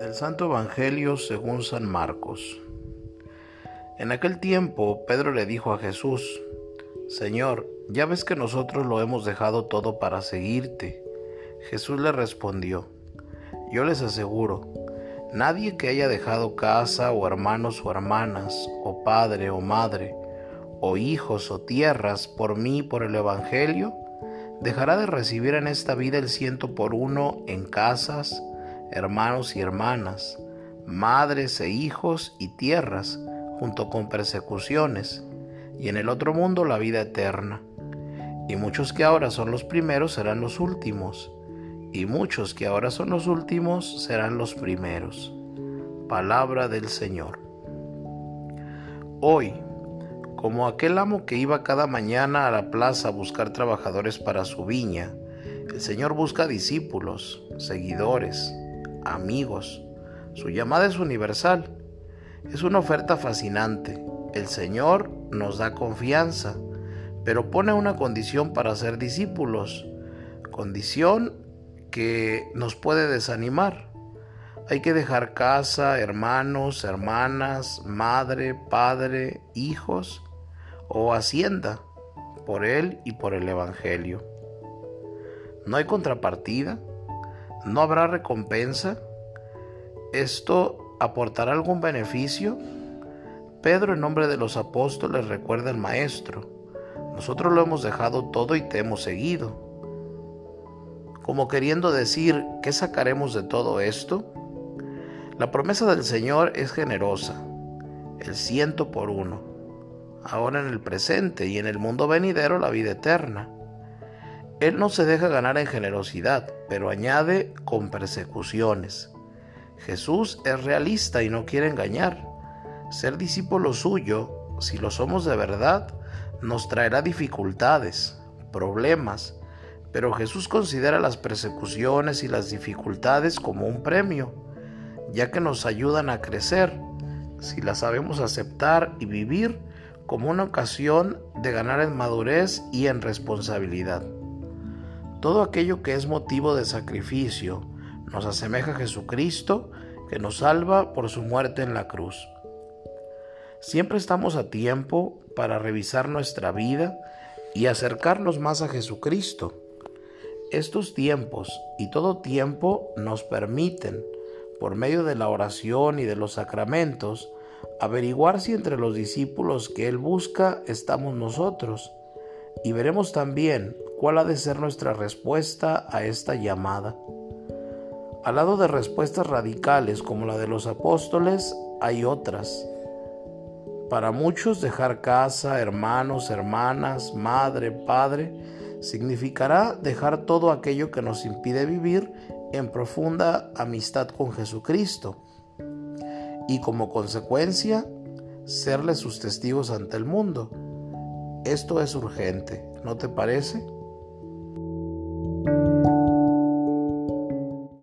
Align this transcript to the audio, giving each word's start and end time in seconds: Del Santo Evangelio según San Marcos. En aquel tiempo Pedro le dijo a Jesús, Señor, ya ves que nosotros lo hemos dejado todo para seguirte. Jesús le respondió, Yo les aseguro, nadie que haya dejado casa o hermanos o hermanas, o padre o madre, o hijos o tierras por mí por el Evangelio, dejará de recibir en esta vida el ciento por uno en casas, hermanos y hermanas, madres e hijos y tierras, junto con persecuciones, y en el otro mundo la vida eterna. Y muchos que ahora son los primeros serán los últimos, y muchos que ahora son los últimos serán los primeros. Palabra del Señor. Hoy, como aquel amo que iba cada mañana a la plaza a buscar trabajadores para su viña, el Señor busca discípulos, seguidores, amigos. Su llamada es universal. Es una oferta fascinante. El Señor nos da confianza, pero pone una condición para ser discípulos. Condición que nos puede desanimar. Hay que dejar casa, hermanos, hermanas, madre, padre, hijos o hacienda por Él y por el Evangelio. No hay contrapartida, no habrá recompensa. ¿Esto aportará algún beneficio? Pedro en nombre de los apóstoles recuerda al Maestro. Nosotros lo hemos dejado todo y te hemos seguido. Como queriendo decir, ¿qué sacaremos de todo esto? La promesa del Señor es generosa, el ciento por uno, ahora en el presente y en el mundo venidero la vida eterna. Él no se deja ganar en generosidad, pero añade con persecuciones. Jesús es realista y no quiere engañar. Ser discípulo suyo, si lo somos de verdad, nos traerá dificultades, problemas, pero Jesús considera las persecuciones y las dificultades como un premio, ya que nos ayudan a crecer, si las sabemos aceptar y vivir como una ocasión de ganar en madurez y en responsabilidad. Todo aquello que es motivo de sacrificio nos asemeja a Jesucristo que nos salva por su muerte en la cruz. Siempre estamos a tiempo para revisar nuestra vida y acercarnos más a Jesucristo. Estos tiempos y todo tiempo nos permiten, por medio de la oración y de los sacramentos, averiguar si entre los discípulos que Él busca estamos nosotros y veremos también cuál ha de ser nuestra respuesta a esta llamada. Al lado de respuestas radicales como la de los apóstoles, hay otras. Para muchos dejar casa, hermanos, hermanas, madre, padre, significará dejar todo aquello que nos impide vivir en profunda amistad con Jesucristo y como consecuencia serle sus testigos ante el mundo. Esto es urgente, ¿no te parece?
Del 0.00 0.14
Santo 0.14 0.44
Evangelio 0.44 1.16
según 1.16 1.62
San 1.62 1.84
Marcos. 1.84 2.60
En 3.98 4.12
aquel 4.12 4.38
tiempo 4.38 5.04
Pedro 5.06 5.32
le 5.32 5.44
dijo 5.44 5.72
a 5.72 5.78
Jesús, 5.78 6.40
Señor, 7.08 7.66
ya 7.88 8.06
ves 8.06 8.24
que 8.24 8.36
nosotros 8.36 8.86
lo 8.86 9.00
hemos 9.00 9.24
dejado 9.24 9.64
todo 9.64 9.98
para 9.98 10.22
seguirte. 10.22 11.02
Jesús 11.68 12.00
le 12.00 12.12
respondió, 12.12 12.86
Yo 13.72 13.84
les 13.84 14.00
aseguro, 14.00 14.68
nadie 15.32 15.76
que 15.76 15.88
haya 15.88 16.06
dejado 16.06 16.54
casa 16.54 17.10
o 17.10 17.26
hermanos 17.26 17.84
o 17.84 17.90
hermanas, 17.90 18.68
o 18.84 19.02
padre 19.02 19.50
o 19.50 19.60
madre, 19.60 20.14
o 20.80 20.96
hijos 20.96 21.50
o 21.50 21.60
tierras 21.60 22.28
por 22.28 22.56
mí 22.56 22.84
por 22.84 23.02
el 23.02 23.16
Evangelio, 23.16 23.94
dejará 24.60 24.96
de 24.96 25.06
recibir 25.06 25.54
en 25.54 25.66
esta 25.66 25.94
vida 25.94 26.18
el 26.18 26.28
ciento 26.28 26.74
por 26.74 26.94
uno 26.94 27.42
en 27.46 27.64
casas, 27.64 28.42
hermanos 28.90 29.56
y 29.56 29.60
hermanas, 29.60 30.38
madres 30.86 31.60
e 31.60 31.68
hijos 31.68 32.34
y 32.38 32.48
tierras, 32.56 33.18
junto 33.58 33.90
con 33.90 34.08
persecuciones, 34.08 35.24
y 35.78 35.88
en 35.88 35.96
el 35.96 36.08
otro 36.08 36.34
mundo 36.34 36.64
la 36.64 36.78
vida 36.78 37.00
eterna. 37.00 37.60
Y 38.48 38.56
muchos 38.56 38.92
que 38.92 39.04
ahora 39.04 39.30
son 39.30 39.50
los 39.50 39.64
primeros 39.64 40.14
serán 40.14 40.40
los 40.40 40.60
últimos, 40.60 41.30
y 41.92 42.06
muchos 42.06 42.54
que 42.54 42.66
ahora 42.66 42.90
son 42.90 43.10
los 43.10 43.26
últimos 43.26 44.04
serán 44.04 44.38
los 44.38 44.54
primeros. 44.54 45.34
Palabra 46.08 46.68
del 46.68 46.88
Señor. 46.88 47.38
Hoy, 49.20 49.52
como 50.36 50.66
aquel 50.66 50.96
amo 50.98 51.26
que 51.26 51.36
iba 51.36 51.64
cada 51.64 51.86
mañana 51.86 52.46
a 52.46 52.50
la 52.50 52.70
plaza 52.70 53.08
a 53.08 53.12
buscar 53.12 53.52
trabajadores 53.52 54.18
para 54.18 54.44
su 54.44 54.64
viña, 54.64 55.12
el 55.68 55.80
Señor 55.80 56.14
busca 56.14 56.46
discípulos, 56.46 57.44
seguidores, 57.58 58.54
amigos. 59.14 59.82
Su 60.34 60.48
llamada 60.48 60.86
es 60.86 60.98
universal. 60.98 61.76
Es 62.52 62.62
una 62.62 62.78
oferta 62.78 63.16
fascinante. 63.16 64.02
El 64.34 64.46
Señor 64.46 65.10
nos 65.30 65.58
da 65.58 65.74
confianza, 65.74 66.56
pero 67.24 67.50
pone 67.50 67.72
una 67.72 67.96
condición 67.96 68.52
para 68.52 68.76
ser 68.76 68.98
discípulos. 68.98 69.86
Condición 70.50 71.34
que 71.90 72.50
nos 72.54 72.76
puede 72.76 73.08
desanimar. 73.08 73.88
Hay 74.70 74.80
que 74.82 74.92
dejar 74.92 75.32
casa, 75.32 75.98
hermanos, 75.98 76.84
hermanas, 76.84 77.82
madre, 77.86 78.54
padre, 78.68 79.40
hijos 79.54 80.22
o 80.88 81.14
hacienda 81.14 81.80
por 82.46 82.64
Él 82.64 83.00
y 83.04 83.12
por 83.12 83.34
el 83.34 83.48
Evangelio. 83.48 84.22
No 85.66 85.76
hay 85.76 85.84
contrapartida, 85.84 86.80
no 87.64 87.80
habrá 87.80 88.06
recompensa. 88.06 88.98
¿Esto 90.12 90.96
aportará 91.00 91.52
algún 91.52 91.80
beneficio? 91.80 92.58
Pedro 93.62 93.94
en 93.94 94.00
nombre 94.00 94.28
de 94.28 94.36
los 94.36 94.56
apóstoles 94.56 95.28
recuerda 95.28 95.70
al 95.70 95.78
Maestro. 95.78 96.48
Nosotros 97.14 97.52
lo 97.52 97.62
hemos 97.62 97.82
dejado 97.82 98.26
todo 98.26 98.54
y 98.54 98.62
te 98.62 98.78
hemos 98.78 99.02
seguido. 99.02 99.68
Como 101.22 101.48
queriendo 101.48 101.90
decir, 101.90 102.44
¿qué 102.62 102.72
sacaremos 102.72 103.34
de 103.34 103.42
todo 103.42 103.80
esto? 103.80 104.32
La 105.38 105.50
promesa 105.50 105.86
del 105.86 106.04
Señor 106.04 106.52
es 106.56 106.72
generosa, 106.72 107.44
el 108.18 108.34
ciento 108.34 108.90
por 108.90 109.10
uno, 109.10 109.40
ahora 110.24 110.60
en 110.60 110.68
el 110.68 110.80
presente 110.80 111.46
y 111.46 111.58
en 111.58 111.66
el 111.66 111.78
mundo 111.78 112.08
venidero 112.08 112.58
la 112.58 112.70
vida 112.70 112.92
eterna. 112.92 113.50
Él 114.60 114.76
no 114.76 114.88
se 114.88 115.04
deja 115.04 115.28
ganar 115.28 115.56
en 115.56 115.66
generosidad, 115.66 116.52
pero 116.68 116.90
añade 116.90 117.54
con 117.64 117.90
persecuciones. 117.90 119.12
Jesús 119.78 120.40
es 120.44 120.64
realista 120.64 121.22
y 121.22 121.30
no 121.30 121.46
quiere 121.46 121.68
engañar. 121.68 122.26
Ser 122.90 123.18
discípulo 123.18 123.72
suyo, 123.72 124.56
si 124.58 124.78
lo 124.78 124.90
somos 124.90 125.24
de 125.24 125.36
verdad, 125.36 125.94
nos 126.42 126.68
traerá 126.68 127.02
dificultades, 127.02 128.20
problemas, 128.52 129.38
pero 129.92 130.12
Jesús 130.12 130.48
considera 130.48 130.98
las 130.98 131.16
persecuciones 131.16 132.24
y 132.24 132.28
las 132.28 132.50
dificultades 132.50 133.38
como 133.38 133.66
un 133.66 133.84
premio, 133.84 134.34
ya 135.12 135.30
que 135.30 135.40
nos 135.40 135.66
ayudan 135.66 136.10
a 136.10 136.20
crecer, 136.20 136.80
si 137.38 137.60
las 137.60 137.78
sabemos 137.78 138.18
aceptar 138.18 138.96
y 138.98 139.06
vivir 139.06 139.60
como 140.06 140.30
una 140.30 140.42
ocasión 140.42 141.20
de 141.42 141.52
ganar 141.52 141.80
en 141.80 141.96
madurez 141.96 142.62
y 142.72 142.88
en 142.88 143.02
responsabilidad. 143.02 144.17
Todo 145.20 145.42
aquello 145.42 145.82
que 145.82 145.94
es 145.94 146.06
motivo 146.06 146.54
de 146.54 146.64
sacrificio 146.64 147.62
nos 148.12 148.24
asemeja 148.24 148.72
a 148.72 148.76
Jesucristo 148.76 149.70
que 150.08 150.20
nos 150.20 150.38
salva 150.38 150.92
por 150.92 151.08
su 151.08 151.22
muerte 151.22 151.62
en 151.62 151.74
la 151.74 151.88
cruz. 151.88 152.28
Siempre 153.60 153.98
estamos 153.98 154.36
a 154.36 154.48
tiempo 154.48 155.18
para 155.34 155.58
revisar 155.58 156.08
nuestra 156.08 156.52
vida 156.52 156.96
y 157.52 157.66
acercarnos 157.66 158.38
más 158.38 158.62
a 158.62 158.68
Jesucristo. 158.68 159.54
Estos 160.52 160.94
tiempos 160.94 161.60
y 161.78 161.90
todo 161.90 162.18
tiempo 162.18 162.92
nos 162.96 163.24
permiten, 163.24 164.02
por 164.60 164.76
medio 164.76 165.02
de 165.02 165.16
la 165.16 165.28
oración 165.28 165.98
y 165.98 166.04
de 166.04 166.14
los 166.14 166.34
sacramentos, 166.34 167.28
averiguar 167.80 168.40
si 168.40 168.52
entre 168.52 168.76
los 168.76 168.94
discípulos 168.94 169.68
que 169.68 169.88
Él 169.88 169.98
busca 169.98 170.62
estamos 170.66 171.14
nosotros 171.14 171.92
y 172.64 172.72
veremos 172.72 173.12
también 173.12 173.76
cuál 173.98 174.18
ha 174.18 174.24
de 174.24 174.36
ser 174.36 174.60
nuestra 174.60 174.92
respuesta 174.92 175.86
a 175.90 176.04
esta 176.04 176.36
llamada. 176.36 176.96
Al 178.24 178.36
lado 178.36 178.56
de 178.56 178.68
respuestas 178.68 179.26
radicales 179.26 180.02
como 180.02 180.24
la 180.24 180.38
de 180.38 180.46
los 180.46 180.66
apóstoles, 180.66 181.54
hay 181.80 182.04
otras. 182.04 182.66
Para 183.90 184.12
muchos 184.12 184.60
dejar 184.60 185.00
casa, 185.00 185.60
hermanos, 185.60 186.30
hermanas, 186.30 187.14
madre, 187.14 187.72
padre, 187.72 188.32
significará 188.80 189.74
dejar 189.74 190.26
todo 190.26 190.52
aquello 190.52 190.90
que 190.90 191.02
nos 191.02 191.24
impide 191.24 191.66
vivir 191.66 192.12
en 192.52 192.70
profunda 192.70 193.50
amistad 193.56 194.08
con 194.08 194.32
Jesucristo 194.32 195.16
y 196.48 196.60
como 196.60 196.88
consecuencia 196.90 197.86
serle 198.44 198.94
sus 198.94 199.20
testigos 199.20 199.70
ante 199.70 199.96
el 199.96 200.04
mundo. 200.04 200.50
Esto 201.44 201.80
es 201.80 201.94
urgente, 201.94 202.64
¿no 202.84 202.96
te 202.96 203.08
parece? 203.08 203.77